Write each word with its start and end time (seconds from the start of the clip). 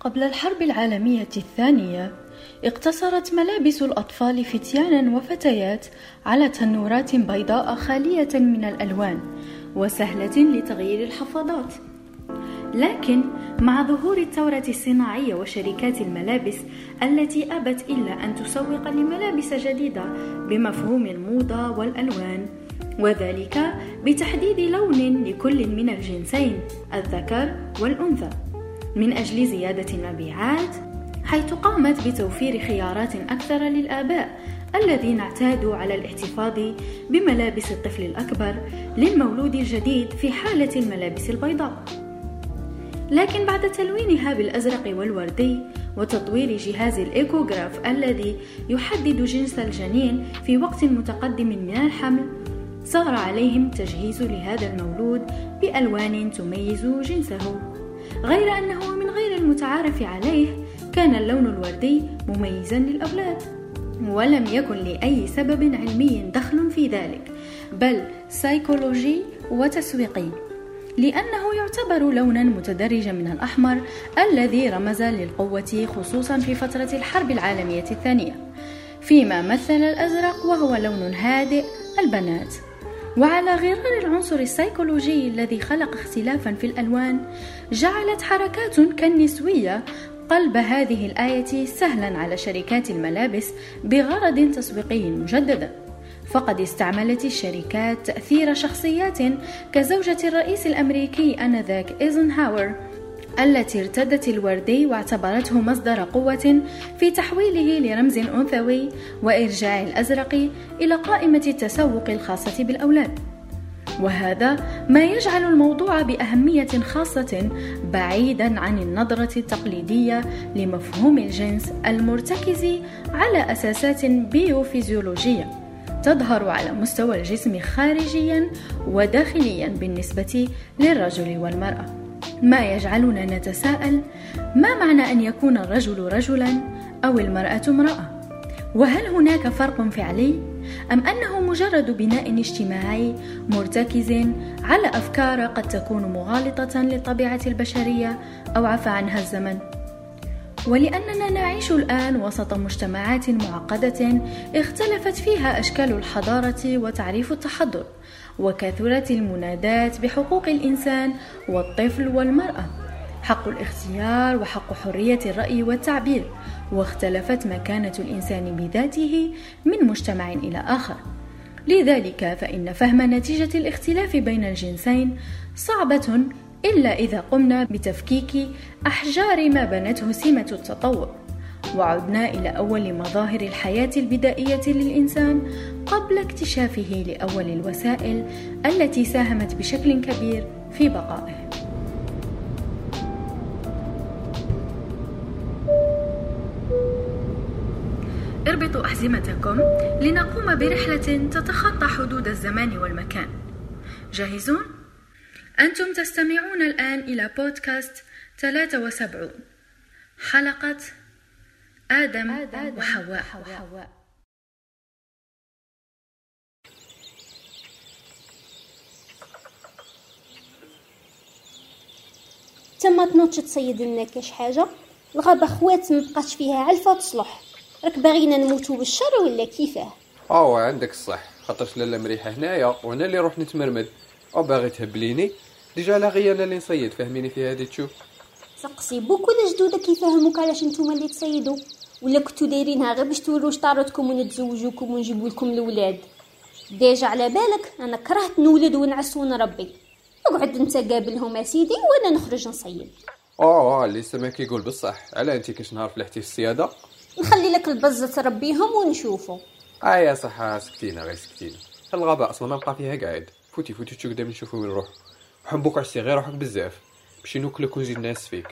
قبل 0.00 0.22
الحرب 0.22 0.62
العالمية 0.62 1.28
الثانية 1.36 2.12
اقتصرت 2.64 3.34
ملابس 3.34 3.82
الأطفال 3.82 4.44
فتيانا 4.44 5.16
وفتيات 5.16 5.86
على 6.26 6.48
تنورات 6.48 7.16
بيضاء 7.16 7.74
خالية 7.74 8.28
من 8.34 8.64
الألوان 8.64 9.20
وسهلة 9.76 10.58
لتغيير 10.58 11.06
الحفاضات. 11.06 11.74
لكن 12.74 13.22
مع 13.60 13.82
ظهور 13.82 14.18
الثورة 14.18 14.62
الصناعية 14.68 15.34
وشركات 15.34 16.00
الملابس 16.00 16.56
التي 17.02 17.52
أبت 17.56 17.84
إلا 17.90 18.24
أن 18.24 18.34
تسوق 18.34 18.88
لملابس 18.88 19.54
جديدة 19.54 20.04
بمفهوم 20.48 21.06
الموضة 21.06 21.70
والألوان 21.70 22.46
وذلك 22.98 23.74
بتحديد 24.04 24.60
لون 24.60 25.24
لكل 25.24 25.68
من 25.68 25.88
الجنسين 25.88 26.60
الذكر 26.94 27.54
والأنثى. 27.80 28.49
من 28.96 29.12
أجل 29.12 29.46
زيادة 29.46 29.94
المبيعات 29.94 30.76
حيث 31.24 31.54
قامت 31.54 32.08
بتوفير 32.08 32.58
خيارات 32.58 33.14
أكثر 33.16 33.58
للآباء 33.58 34.40
الذين 34.74 35.20
اعتادوا 35.20 35.76
على 35.76 35.94
الاحتفاظ 35.94 36.58
بملابس 37.10 37.72
الطفل 37.72 38.02
الأكبر 38.02 38.54
للمولود 38.96 39.54
الجديد 39.54 40.10
في 40.10 40.32
حالة 40.32 40.80
الملابس 40.80 41.30
البيضاء. 41.30 41.84
لكن 43.10 43.46
بعد 43.46 43.72
تلوينها 43.72 44.34
بالأزرق 44.34 44.98
والوردي 44.98 45.58
وتطوير 45.96 46.56
جهاز 46.56 46.98
الإيكوغراف 46.98 47.86
الذي 47.86 48.36
يحدد 48.68 49.24
جنس 49.24 49.58
الجنين 49.58 50.24
في 50.46 50.58
وقت 50.58 50.84
متقدم 50.84 51.46
من 51.46 51.76
الحمل 51.76 52.26
صار 52.84 53.14
عليهم 53.14 53.70
تجهيز 53.70 54.22
لهذا 54.22 54.74
المولود 54.74 55.22
بألوان 55.60 56.30
تميز 56.30 56.86
جنسه 56.86 57.60
غير 58.24 58.58
أنه 58.58 58.94
من 58.94 59.10
غير 59.10 59.36
المتعارف 59.36 60.02
عليه 60.02 60.48
كان 60.92 61.14
اللون 61.14 61.46
الوردي 61.46 62.02
مميزا 62.28 62.78
للأولاد 62.78 63.42
ولم 64.08 64.44
يكن 64.52 64.74
لأي 64.74 65.26
سبب 65.26 65.74
علمي 65.74 66.30
دخل 66.34 66.70
في 66.70 66.88
ذلك 66.88 67.32
بل 67.72 68.02
سيكولوجي 68.28 69.22
وتسويقي 69.50 70.28
لأنه 70.98 71.54
يعتبر 71.56 72.12
لونا 72.12 72.42
متدرجا 72.42 73.12
من 73.12 73.30
الأحمر 73.32 73.80
الذي 74.18 74.68
رمز 74.68 75.02
للقوة 75.02 75.86
خصوصا 75.96 76.38
في 76.38 76.54
فترة 76.54 76.88
الحرب 76.92 77.30
العالمية 77.30 77.84
الثانية 77.90 78.32
فيما 79.00 79.42
مثل 79.42 79.74
الأزرق 79.74 80.46
وهو 80.46 80.76
لون 80.76 81.14
هادئ 81.14 81.64
البنات. 81.98 82.54
وعلى 83.20 83.54
غرار 83.54 83.98
العنصر 84.02 84.38
السيكولوجي 84.38 85.28
الذي 85.28 85.60
خلق 85.60 85.94
اختلافا 85.94 86.52
في 86.52 86.66
الألوان 86.66 87.20
جعلت 87.72 88.22
حركات 88.22 88.80
كالنسوية 88.80 89.84
قلب 90.28 90.56
هذه 90.56 91.06
الآية 91.06 91.66
سهلا 91.66 92.18
على 92.18 92.36
شركات 92.36 92.90
الملابس 92.90 93.50
بغرض 93.84 94.52
تسويقي 94.54 95.10
مجددا. 95.10 95.70
فقد 96.30 96.60
استعملت 96.60 97.24
الشركات 97.24 98.06
تأثير 98.06 98.54
شخصيات 98.54 99.18
كزوجة 99.72 100.28
الرئيس 100.28 100.66
الأمريكي 100.66 101.34
آنذاك 101.34 102.02
إيزنهاور 102.02 102.74
التي 103.38 103.80
ارتدت 103.80 104.28
الوردي 104.28 104.86
واعتبرته 104.86 105.60
مصدر 105.60 106.00
قوة 106.00 106.60
في 106.98 107.10
تحويله 107.10 107.78
لرمز 107.78 108.18
أنثوي 108.18 108.88
وإرجاع 109.22 109.82
الأزرق 109.82 110.48
إلى 110.80 110.94
قائمة 110.94 111.42
التسوق 111.46 112.10
الخاصة 112.10 112.64
بالأولاد. 112.64 113.18
وهذا 114.00 114.56
ما 114.88 115.04
يجعل 115.04 115.44
الموضوع 115.44 116.02
بأهمية 116.02 116.66
خاصة 116.66 117.50
بعيدا 117.92 118.60
عن 118.60 118.78
النظرة 118.78 119.38
التقليدية 119.38 120.20
لمفهوم 120.56 121.18
الجنس 121.18 121.72
المرتكز 121.86 122.66
على 123.12 123.52
أساسات 123.52 124.04
بيوفيزيولوجية 124.06 125.50
تظهر 126.02 126.48
على 126.48 126.72
مستوى 126.72 127.18
الجسم 127.18 127.58
خارجيا 127.58 128.50
وداخليا 128.88 129.68
بالنسبة 129.68 130.48
للرجل 130.80 131.38
والمرأة 131.38 131.99
ما 132.42 132.72
يجعلنا 132.72 133.24
نتساءل 133.24 134.02
ما 134.56 134.74
معنى 134.74 135.12
أن 135.12 135.20
يكون 135.20 135.58
الرجل 135.58 136.12
رجلا 136.12 136.48
أو 137.04 137.18
المرأة 137.18 137.62
امرأة؟ 137.68 138.20
وهل 138.74 139.06
هناك 139.06 139.48
فرق 139.48 139.88
فعلي 139.88 140.40
أم 140.92 141.06
أنه 141.06 141.40
مجرد 141.40 141.96
بناء 141.96 142.40
اجتماعي 142.40 143.14
مرتكز 143.48 144.12
على 144.64 144.88
أفكار 144.88 145.46
قد 145.46 145.62
تكون 145.62 146.02
مغالطة 146.02 146.82
للطبيعة 146.82 147.40
البشرية 147.46 148.18
أو 148.56 148.66
عفى 148.66 148.88
عنها 148.88 149.18
الزمن؟ 149.18 149.58
ولأننا 150.66 151.30
نعيش 151.30 151.72
الآن 151.72 152.16
وسط 152.16 152.54
مجتمعات 152.54 153.30
معقدة 153.30 154.20
اختلفت 154.54 155.14
فيها 155.14 155.60
أشكال 155.60 155.92
الحضارة 155.92 156.78
وتعريف 156.78 157.32
التحضر. 157.32 157.84
وكثرت 158.40 159.10
المنادات 159.10 160.00
بحقوق 160.00 160.48
الإنسان 160.48 161.12
والطفل 161.48 162.08
والمرأة. 162.08 162.64
حق 163.22 163.48
الاختيار 163.48 164.36
وحق 164.36 164.72
حرية 164.72 165.18
الرأي 165.26 165.62
والتعبير 165.62 166.24
واختلفت 166.72 167.46
مكانة 167.46 167.92
الإنسان 167.98 168.56
بذاته 168.56 169.34
من 169.64 169.86
مجتمع 169.86 170.32
إلى 170.32 170.58
آخر. 170.58 170.96
لذلك 171.68 172.36
فإن 172.40 172.72
فهم 172.72 173.14
نتيجة 173.14 173.58
الاختلاف 173.58 174.16
بين 174.16 174.44
الجنسين 174.44 175.16
صعبة 175.56 176.20
إلا 176.64 176.98
إذا 176.98 177.20
قمنا 177.20 177.64
بتفكيك 177.64 178.48
أحجار 178.86 179.50
ما 179.50 179.64
بنته 179.64 180.12
سمة 180.12 180.46
التطور 180.52 181.14
وعدنا 181.76 182.30
إلى 182.30 182.48
أول 182.48 182.94
مظاهر 182.94 183.40
الحياة 183.40 183.90
البدائية 183.96 184.60
للإنسان 184.66 185.52
قبل 185.86 186.18
اكتشافه 186.18 187.04
لأول 187.06 187.48
الوسائل 187.48 188.26
التي 188.66 189.04
ساهمت 189.04 189.54
بشكل 189.54 190.00
كبير 190.00 190.46
في 190.72 190.88
بقائه. 190.88 191.50
اربطوا 198.48 198.84
أحزمتكم 198.84 199.60
لنقوم 200.00 200.54
برحلة 200.54 201.28
تتخطى 201.30 201.86
حدود 201.86 202.28
الزمان 202.28 202.78
والمكان. 202.78 203.28
جاهزون؟ 204.12 204.62
أنتم 205.60 205.92
تستمعون 205.92 206.62
الآن 206.62 207.00
إلى 207.00 207.30
بودكاست 207.36 208.04
73 208.38 209.30
حلقة 210.30 210.76
آدم, 211.90 212.30
آدم 212.30 212.78
وحواء, 212.78 213.24
وحواء. 213.40 213.88
تما 222.80 223.06
تنوضش 223.06 223.36
تصيد 223.36 223.82
لنا 223.82 224.04
كاش 224.04 224.30
حاجة؟ 224.30 224.66
الغابة 225.14 225.46
خوات 225.46 225.92
مبقاتش 225.92 226.34
فيها 226.34 226.56
علفة 226.58 226.94
تصلح. 226.94 227.40
راك 227.84 227.98
باغينا 227.98 228.36
نموتو 228.36 228.76
بالشر 228.76 229.14
ولا 229.24 229.44
كيفاه؟ 229.44 229.92
آه 230.30 230.58
عندك 230.60 230.90
الصح. 230.90 231.30
خاطرش 231.42 231.76
لاله 231.76 231.98
مريحة 231.98 232.30
هنايا 232.30 232.76
وأنا 232.84 233.04
اللي 233.04 233.18
روح 233.18 233.38
نتمرمد 233.38 233.86
أو 234.36 234.42
باغي 234.42 234.70
تهبليني؟ 234.70 235.30
ديجا 235.76 235.98
لا 235.98 236.08
غير 236.08 236.34
أنا 236.34 236.44
اللي 236.44 236.56
نصيد. 236.56 236.92
فهميني 236.92 237.30
في 237.30 237.46
هذه 237.46 237.64
تشوف. 237.64 237.90
سقسي 238.62 239.00
بوك 239.00 239.32
وجدودك 239.54 239.88
يفهموك 239.88 240.38
علاش 240.38 240.64
نتوما 240.64 240.92
اللي 240.94 241.08
تصيدوا؟ 241.08 241.56
ولا 242.02 242.20
كنتو 242.20 242.46
دايرينها 242.46 242.94
غير 242.94 243.04
باش 243.04 243.20
تولوا 243.20 243.50
شطارتكم 243.50 244.10
ونتزوجوكم 244.10 244.90
ونجيبوا 244.90 245.28
لكم 245.28 245.46
الاولاد 245.50 245.98
déjà 246.70 247.06
على 247.06 247.28
بالك 247.28 247.72
أنا 247.80 247.96
كرهت 247.96 248.38
نولد 248.38 248.74
ونعس 248.74 249.16
ونربي 249.16 249.72
اقعد 250.26 250.56
أنت 250.56 250.76
قابلهم 250.76 251.36
يا 251.36 251.42
سيدي 251.42 251.74
وأنا 251.74 252.16
نخرج 252.16 252.48
نصيد 252.48 252.90
آه 253.40 253.82
آه 253.82 253.84
اللي 253.84 254.02
سماك 254.02 254.40
يقول 254.40 254.62
بصح. 254.62 254.98
على 255.14 255.36
انت 255.36 255.50
كاش 255.50 255.72
نهار 255.72 255.88
فلحتي 255.88 256.20
في 256.20 256.26
الصيادة؟ 256.26 256.68
نخلي 257.20 257.52
لك 257.52 257.68
البزة 257.68 258.06
تربيهم 258.06 258.72
ونشوفوا 258.74 259.38
آه 259.84 259.96
يا 259.96 260.14
صح 260.14 260.58
سكتينا 260.58 261.02
غير 261.02 261.14
سكتينا 261.14 261.56
الغابة 261.94 262.30
أصلا 262.30 262.48
ما 262.48 262.56
بقى 262.56 262.74
فيها 262.74 262.96
قاعد. 262.96 263.30
فوتي 263.52 263.72
فوتي 263.74 263.94
تشوف 263.96 264.12
قدام 264.12 264.28
نشوفوا 264.28 264.58
وين 264.58 264.68
نروح. 264.68 264.86
حبوك 265.44 265.78
عشتي 265.78 266.00
غير 266.00 266.14
روحك 266.16 266.32
بزاف. 266.34 266.80
باش 267.22 267.36
نوكلك 267.36 267.76
ونزيد 267.76 267.98
ناس 267.98 268.28
فيك. 268.28 268.46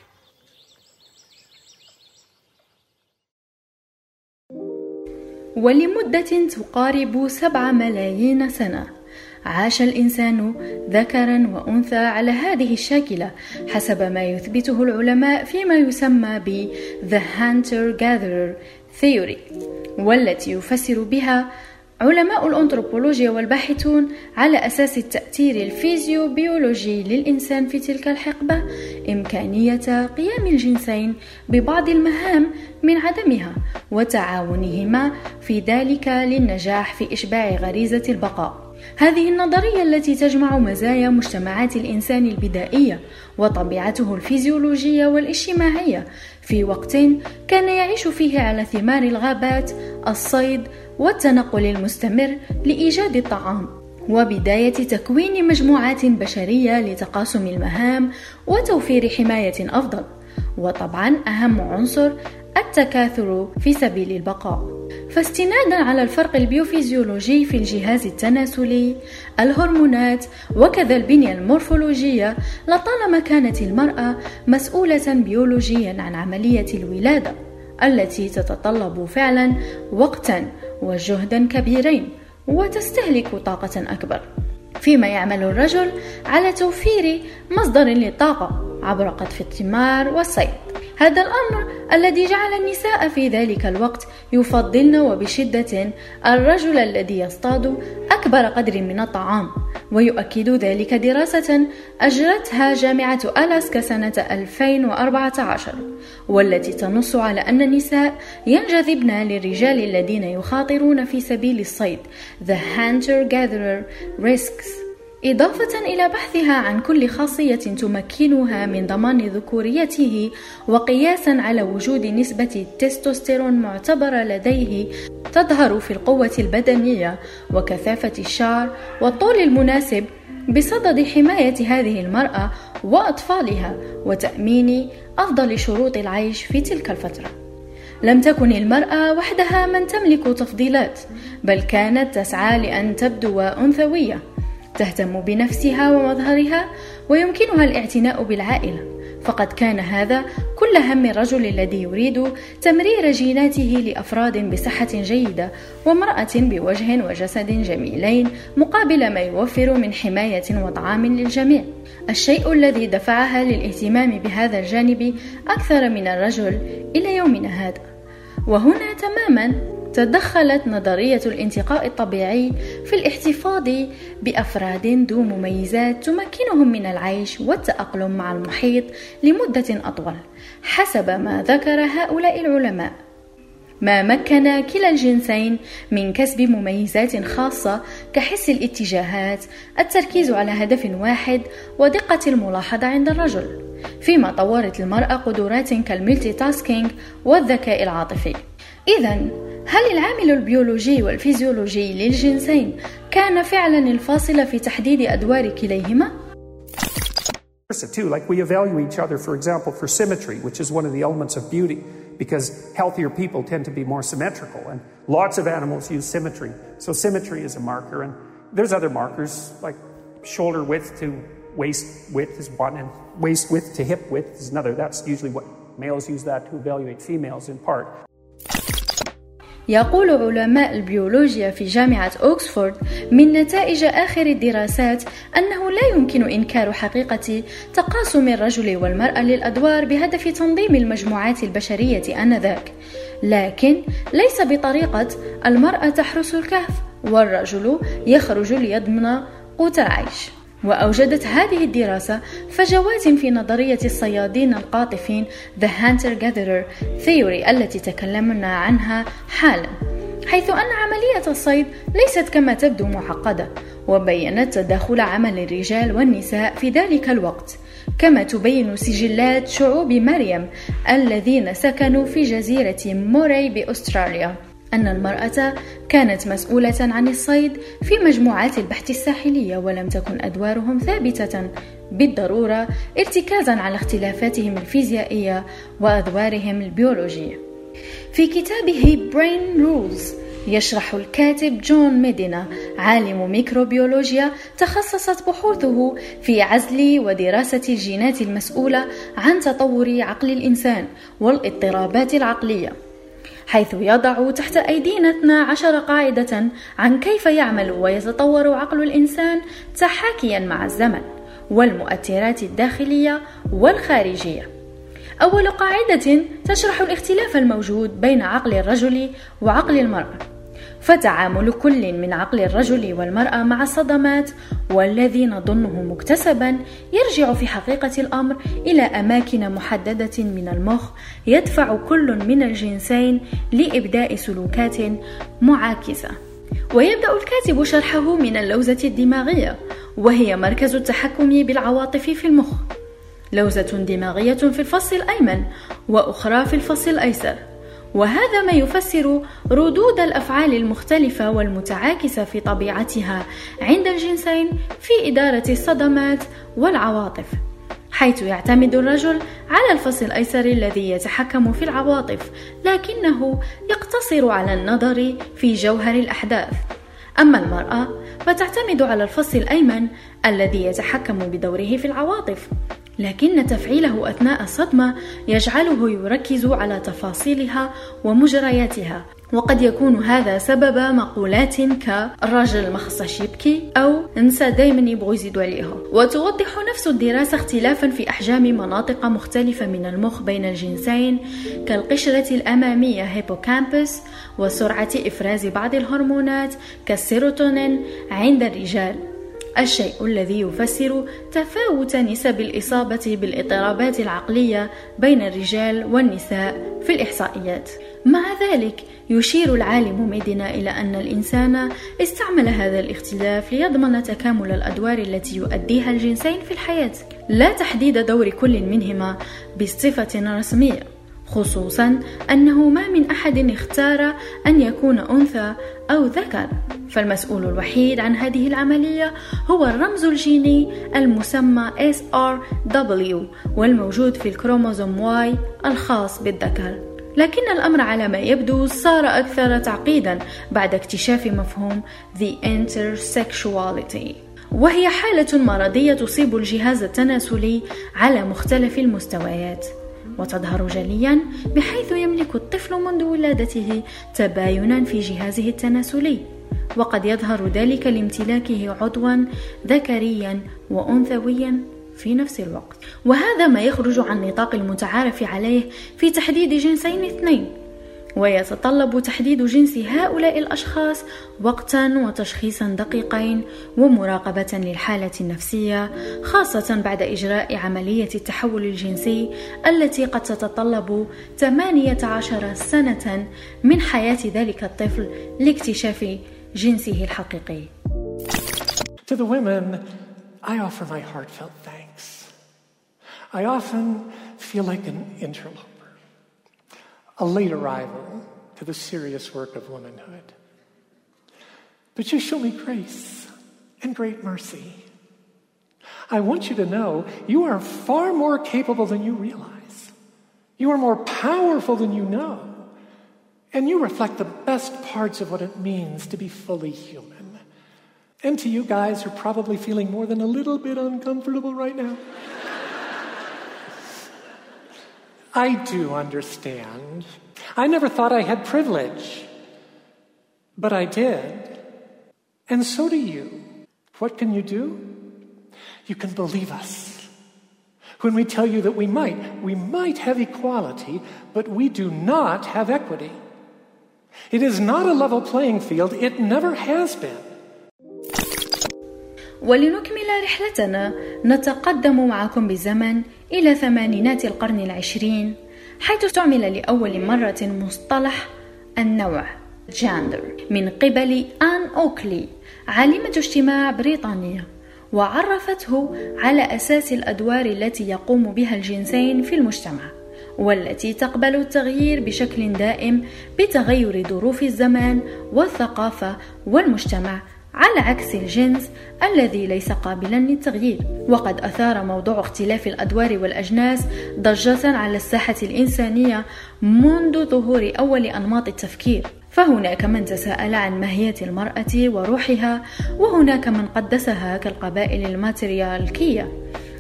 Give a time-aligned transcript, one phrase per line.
[5.59, 8.87] ولمدة تقارب سبع ملايين سنة.
[9.47, 10.55] عاش الإنسان
[10.91, 13.31] ذكرا وأنثى على هذه الشاكلة
[13.69, 16.69] حسب ما يثبته العلماء فيما يسمى ب
[17.11, 18.51] The Hunter Gatherer
[19.01, 19.39] Theory
[19.99, 21.51] والتي يفسر بها
[22.01, 28.63] علماء الأنثروبولوجيا والباحثون على أساس التأثير الفيزيوبيولوجي للإنسان في تلك الحقبة
[29.09, 31.15] إمكانية قيام الجنسين
[31.49, 32.51] ببعض المهام
[32.83, 33.55] من عدمها
[33.91, 38.68] وتعاونهما في ذلك للنجاح في إشباع غريزة البقاء.
[38.99, 43.01] هذه النظرية التي تجمع مزايا مجتمعات الإنسان البدائية
[43.39, 46.07] وطبيعته الفيزيولوجية والاجتماعية.
[46.43, 46.97] في وقت
[47.49, 49.71] كان يعيش فيه على ثمار الغابات،
[50.09, 50.61] الصيد،
[50.99, 53.69] والتنقل المستمر لإيجاد الطعام.
[54.09, 58.11] وبداية تكوين مجموعات بشرية لتقاسم المهام
[58.47, 60.05] وتوفير حماية أفضل.
[60.59, 62.13] وطبعا أهم عنصر
[62.59, 64.79] التكاثر في سبيل البقاء.
[65.11, 68.97] فاستنادا على الفرق البيوفيزيولوجي في الجهاز التناسلي
[69.41, 70.25] الهرمونات
[70.57, 72.37] وكذا البنية المورفولوجية
[72.69, 74.17] لطالما كانت المرأة
[74.47, 77.33] مسؤولة بيولوجيا عن عملية الولادة
[77.83, 79.53] التي تتطلب فعلا
[79.93, 80.47] وقتا
[80.83, 82.09] وجهدا كبيرين
[82.47, 84.21] وتستهلك طاقة أكبر.
[84.81, 85.91] فيما يعمل الرجل
[86.27, 90.49] على توفير مصدر للطاقة عبر قطف الثمار والصيد.
[90.99, 95.91] هذا الأمر الذي جعل النساء في ذلك الوقت يفضلن وبشدة
[96.27, 97.77] الرجل الذي يصطاد
[98.11, 99.51] أكبر قدر من الطعام
[99.93, 101.61] ويؤكد ذلك دراسة
[102.01, 105.75] أجرتها جامعة ألاسكا سنة 2014
[106.29, 108.15] والتي تنص على أن النساء
[108.47, 111.99] ينجذبن للرجال الذين يخاطرون في سبيل الصيد
[112.47, 113.85] The Hunter Gatherer
[114.19, 114.88] Risks.
[115.25, 120.31] إضافة إلى بحثها عن كل خاصية تمكنها من ضمان ذكوريته
[120.69, 124.87] وقياسا على وجود نسبة التستوستيرون معتبرة لديه
[125.33, 127.19] تظهر في القوة البدنية
[127.55, 130.05] وكثافة الشعر والطول المناسب
[130.49, 132.51] بصدد حماية هذه المرأة
[132.85, 134.89] وأطفالها وتأمين
[135.19, 137.31] أفضل شروط العيش في تلك الفترة.
[138.03, 141.01] لم تكن المرأة وحدها من تملك تفضيلات،
[141.45, 144.28] بل كانت تسعى لأن تبدو أنثوية.
[144.79, 146.69] تهتم بنفسها ومظهرها
[147.09, 148.99] ويمكنها الاعتناء بالعائلة.
[149.25, 150.25] فقد كان هذا
[150.57, 152.25] كل هم الرجل الذي يريد
[152.63, 155.51] تمرير جيناته لأفراد بصحة جيدة
[155.85, 161.65] وامرأة بوجه وجسد جميلين مقابل ما يوفر من حماية وطعام للجميع.
[162.11, 165.15] الشيء الذي دفعها للاهتمام بهذا الجانب
[165.49, 166.59] أكثر من الرجل
[166.97, 167.81] إلى يومنا هذا.
[168.47, 169.55] وهنا تماما
[169.93, 172.53] تدخلت نظرية الانتقاء الطبيعي
[172.87, 173.71] في الاحتفاظ
[174.23, 178.85] بأفراد ذو مميزات تمكنهم من العيش والتأقلم مع المحيط
[179.23, 180.15] لمدة أطول
[180.63, 182.93] حسب ما ذكر هؤلاء العلماء
[183.81, 185.59] ما مكن كلا الجنسين
[185.91, 187.81] من كسب مميزات خاصة
[188.13, 189.45] كحس الاتجاهات،
[189.79, 191.41] التركيز على هدف واحد،
[191.79, 193.63] ودقة الملاحظة عند الرجل،
[194.01, 196.91] فيما طورت المرأة قدرات كال multitasking
[197.25, 198.35] والذكاء العاطفي.
[198.99, 202.78] إذا هل العامل البيولوجي والفيزيولوجي للجنسين
[203.12, 206.24] كان فعلا الفاصل في تحديد أدوار كليهما؟
[207.92, 208.08] too.
[208.10, 211.36] Like we evaluate each other, for example, for symmetry, which is one of the elements
[211.36, 211.84] of beauty,
[212.18, 216.52] because healthier people tend to be more symmetrical, and lots of animals use symmetry.
[216.78, 218.14] So symmetry is a marker, and
[218.52, 219.76] there's other markers like
[220.24, 221.24] shoulder width to
[221.56, 224.74] waist width is one, and waist width to hip width is another.
[224.76, 225.46] That's usually what
[225.80, 227.88] males use that to evaluate females in part.
[229.69, 232.75] يقول علماء البيولوجيا في جامعة أوكسفورد
[233.11, 235.05] من نتائج آخر الدراسات
[235.37, 237.43] أنه لا يمكن إنكار حقيقة
[237.75, 242.73] تقاسم الرجل والمرأة للأدوار بهدف تنظيم المجموعات البشرية آنذاك،
[243.23, 243.83] لكن
[244.13, 245.09] ليس بطريقة
[245.47, 249.21] المرأة تحرس الكهف والرجل يخرج ليضمن
[249.59, 250.38] قوت العيش.
[250.65, 255.25] وأوجدت هذه الدراسة فجوات في نظرية الصيادين القاطفين
[255.61, 256.65] The Hunter Gatherer
[257.07, 259.69] Theory التي تكلمنا عنها حالا
[260.27, 263.49] حيث أن عملية الصيد ليست كما تبدو معقدة
[263.89, 267.59] وبينت تداخل عمل الرجال والنساء في ذلك الوقت
[267.99, 270.47] كما تبين سجلات شعوب مريم
[270.89, 274.48] الذين سكنوا في جزيرة موري بأستراليا.
[274.75, 275.55] أن المرأة
[275.89, 281.49] كانت مسؤولة عن الصيد في مجموعات البحث الساحلية ولم تكن أدوارهم ثابتة
[281.93, 285.47] بالضرورة ارتكازا على اختلافاتهم الفيزيائية
[285.81, 287.39] وأدوارهم البيولوجية.
[288.13, 290.03] في كتابه Brain Rules
[290.49, 292.47] يشرح الكاتب جون ميدينا
[292.79, 300.85] عالم ميكروبيولوجيا تخصصت بحوثه في عزل ودراسة الجينات المسؤولة عن تطور عقل الإنسان
[301.21, 302.73] والاضطرابات العقلية
[303.49, 306.45] حيث يضع تحت أيدينا 12 قاعدة
[306.79, 309.41] عن كيف يعمل ويتطور عقل الإنسان
[309.79, 311.01] تحاكيا مع الزمن
[311.51, 313.21] والمؤثرات الداخلية
[313.53, 314.49] والخارجية.
[315.23, 320.38] أول قاعدة تشرح الاختلاف الموجود بين عقل الرجل وعقل المرأة.
[320.81, 324.31] فتعامل كل من عقل الرجل والمرأة مع الصدمات
[324.71, 326.59] والذي نظنه مكتسبا
[326.93, 330.91] يرجع في حقيقة الأمر إلى أماكن محددة من المخ
[331.27, 333.21] يدفع كل من الجنسين
[333.53, 334.77] لإبداء سلوكات
[335.43, 336.09] معاكسة.
[336.75, 339.57] ويبدأ الكاتب شرحه من اللوزة الدماغية
[339.97, 342.53] وهي مركز التحكم بالعواطف في المخ.
[343.33, 345.45] لوزة دماغية في الفص الأيمن
[345.89, 347.48] وأخرى في الفص الأيسر.
[347.99, 353.27] وهذا ما يفسر ردود الأفعال المختلفة والمتعاكسة في طبيعتها
[353.63, 354.51] عند الجنسين
[354.81, 356.25] في إدارة الصدمات
[356.57, 357.27] والعواطف
[357.91, 359.19] حيث يعتمد الرجل
[359.51, 362.31] على الفص الأيسر الذي يتحكم في العواطف
[362.65, 363.41] لكنه
[363.71, 366.55] يقتصر على النظر في جوهر الأحداث.
[367.19, 367.89] أما المرأة
[368.21, 369.87] فتعتمد على الفص الأيمن
[370.27, 372.49] الذي يتحكم بدوره في العواطف
[372.99, 374.95] لكن تفعيله أثناء الصدمه
[375.29, 377.73] يجعله يركز على تفاصيلها
[378.05, 379.05] ومجرياتها.
[379.33, 385.75] وقد يكون هذا سبب مقولات كالراجل ما خصهش يبكي أو انسى دايما يبغوا يزيدوا عليها
[385.93, 391.19] وتوضح نفس الدراسة اختلافا في أحجام مناطق مختلفة من المخ بين الجنسين
[391.67, 394.03] كالقشرة الأمامية hippocampus
[394.39, 396.55] وسرعة إفراز بعض الهرمونات
[396.87, 398.95] كالسيروتونين عند الرجال.
[399.59, 407.71] الشيء الذي يفسر تفاوت نسب الإصابة بالإضطرابات العقلية بين الرجال والنساء في الإحصائيات.
[408.05, 411.69] مع ذلك يشير العالم ميدنا إلى أن الإنسان
[412.03, 416.93] استعمل هذا الاختلاف ليضمن تكامل الأدوار التي يؤديها الجنسين في الحياة،
[417.29, 419.17] لا تحديد دور كل منهما
[419.61, 420.81] بصفة رسمية.
[421.27, 422.01] خصوصا
[422.31, 424.15] أنه ما من أحد اختار
[424.47, 425.55] أن يكون أنثى
[425.91, 426.49] أو ذكر
[426.91, 429.15] فالمسؤول الوحيد عن هذه العملية
[429.51, 433.17] هو الرمز الجيني المسمى SRW
[433.57, 440.19] والموجود في الكروموزوم Y الخاص بالذكر لكن الأمر على ما يبدو صار أكثر تعقيدا
[440.53, 441.83] بعد اكتشاف مفهوم
[442.19, 444.15] The Intersexuality.
[444.53, 447.63] وهي حالة مرضية تصيب الجهاز التناسلي
[447.97, 449.67] على مختلف المستويات.
[450.19, 451.19] وتظهر جليا
[451.57, 453.83] بحيث يملك الطفل منذ ولادته
[454.15, 456.38] تباينا في جهازه التناسلي.
[456.77, 459.25] وقد يظهر ذلك لامتلاكه عضوا
[459.67, 461.59] ذكريا وانثويا
[461.97, 462.77] في نفس الوقت.
[463.05, 465.63] وهذا ما يخرج عن نطاق المتعارف عليه
[465.99, 467.59] في تحديد جنسين اثنين
[468.19, 471.05] ويتطلب تحديد جنس هؤلاء الأشخاص
[471.43, 473.43] وقتا وتشخيصا دقيقين
[473.77, 475.91] ومراقبة للحالة النفسية
[476.23, 479.31] خاصة بعد إجراء عملية التحول الجنسي
[479.67, 481.07] التي قد تتطلب
[481.39, 483.27] 18 سنة
[483.65, 485.09] من حياة ذلك الطفل
[485.41, 486.19] لاكتشاف
[486.58, 487.68] جنسه الحقيقي
[489.08, 489.86] To the women,
[490.42, 492.32] I offer my heartfelt thanks.
[493.34, 495.74] I often feel like an interloper.
[497.18, 498.26] a late arrival
[498.58, 500.34] to the serious work of womanhood.
[501.96, 503.28] But you show me grace
[503.82, 504.74] and great mercy.
[506.10, 509.92] I want you to know you are far more capable than you realize.
[510.58, 512.47] You are more powerful than you know.
[513.59, 517.41] And you reflect the best parts of what it means to be fully human.
[518.23, 521.75] And to you guys who are probably feeling more than a little bit uncomfortable right
[521.75, 521.97] now.
[525.35, 527.05] I do understand.
[527.57, 529.25] I never thought I had privilege,
[530.57, 531.59] but I did.
[532.49, 533.67] And so do you.
[533.99, 534.79] What can you do?
[535.89, 537.09] You can believe us.
[538.03, 541.03] When we tell you that we might, we might have equality,
[541.35, 543.11] but we do not have equity.
[544.33, 547.29] It is not a level playing field, it never has been.
[549.43, 550.93] ولنكمل رحلتنا.
[551.25, 555.35] نتقدم معكم بالزمن إلى ثمانينات القرن العشرين
[555.81, 558.29] حيث استعمل لأول مرة مصطلح
[558.79, 559.25] النوع
[559.71, 562.29] gender من قبل آن أوكلي
[562.69, 564.47] عالمة اجتماع بريطانية
[564.93, 569.98] وعرفته على أساس الأدوار التي يقوم بها الجنسين في المجتمع.
[570.39, 573.05] والتي تقبل التغيير بشكل دائم
[573.39, 575.01] بتغير ظروف الزمان
[575.33, 576.17] والثقافة
[576.47, 577.23] والمجتمع
[577.55, 578.71] على عكس الجنس
[579.03, 580.79] الذي ليس قابلا للتغيير.
[581.09, 583.85] وقد أثار موضوع اختلاف الأدوار والأجناس
[584.21, 586.25] ضجة على الساحة الإنسانية
[586.63, 589.07] منذ ظهور أول أنماط التفكير.
[589.31, 592.63] فهناك من تساءل عن ماهية المرأة وروحها
[592.99, 596.29] وهناك من قدسها كالقبائل الماتريالكية.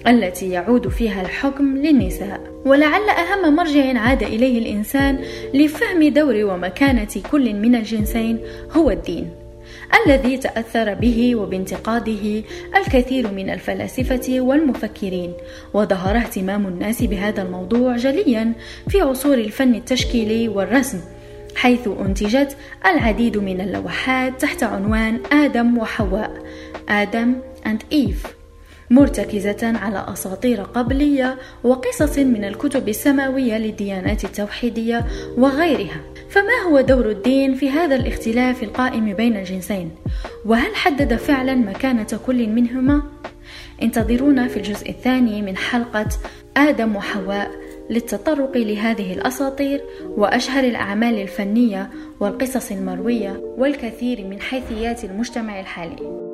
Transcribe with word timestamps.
التي 0.09 0.50
يعود 0.50 0.88
فيها 0.88 1.21
الحكم 1.23 1.77
للنساء. 1.77 2.41
ولعل 2.65 3.09
أهم 3.09 3.57
مرجع 3.57 3.99
عاد 3.99 4.23
إليه 4.23 4.59
الإنسان 4.59 5.19
لفهم 5.55 6.09
دور 6.09 6.45
ومكانة 6.45 7.09
كل 7.31 7.55
من 7.55 7.75
الجنسين 7.75 8.38
هو 8.77 8.91
الدين 8.91 9.31
الذي 10.07 10.37
تأثر 10.37 10.95
به 10.95 11.37
وبانتقاده 11.37 12.43
الكثير 12.77 13.33
من 13.33 13.50
الفلاسفة 13.50 14.41
والمفكرين. 14.41 15.33
وظهر 15.75 16.17
اهتمام 16.17 16.67
الناس 16.67 17.03
بهذا 17.03 17.43
الموضوع 17.43 17.97
جليا 17.97 18.53
في 18.88 19.00
عصور 19.00 19.35
الفن 19.35 19.75
التشكيلي 19.75 20.49
والرسم 20.49 21.00
حيث 21.55 21.88
أنتجت 22.00 22.57
العديد 22.87 23.37
من 23.38 23.61
اللوحات 23.61 24.41
تحت 24.41 24.62
عنوان 24.62 25.21
آدم 25.33 25.79
وحواء 25.79 26.33
آدم 26.88 27.35
and 27.65 27.81
Eve. 27.93 28.38
مرتكزة 28.90 29.59
على 29.62 30.07
أساطير 30.12 30.62
قبلية 30.62 31.38
وقصص 31.64 32.18
من 32.18 32.45
الكتب 32.45 32.88
السماوية 32.88 33.59
للديانات 33.59 34.25
التوحيدية 34.25 35.07
وغيرها. 35.38 36.00
فما 36.30 36.71
هو 36.71 36.80
دور 36.80 37.11
الدين 37.11 37.54
في 37.54 37.71
هذا 37.71 37.97
الاختلاف 37.97 38.62
القائم 38.62 39.14
بين 39.14 39.37
الجنسين؟ 39.37 39.90
وهل 40.45 40.75
حدد 40.75 41.14
فعلا 41.14 41.54
مكانة 41.54 42.21
كل 42.26 42.49
منهما؟ 42.49 43.02
انتظرونا 43.83 44.49
في 44.49 44.57
الجزء 44.57 44.90
الثاني 44.90 45.42
من 45.42 45.57
حلقة 45.57 46.09
آدم 46.57 46.97
وحواء 46.97 47.50
للتطرق 47.90 48.57
لهذه 48.57 49.12
الأساطير 49.12 49.80
وأشهر 50.16 50.64
الأعمال 50.64 51.23
الفنية 51.23 51.90
والقصص 52.21 52.73
المروية 52.73 53.40
والكثير 53.59 54.26
من 54.26 54.40
حيثيات 54.40 55.04
المجتمع 55.04 55.61
الحالي. 55.61 56.27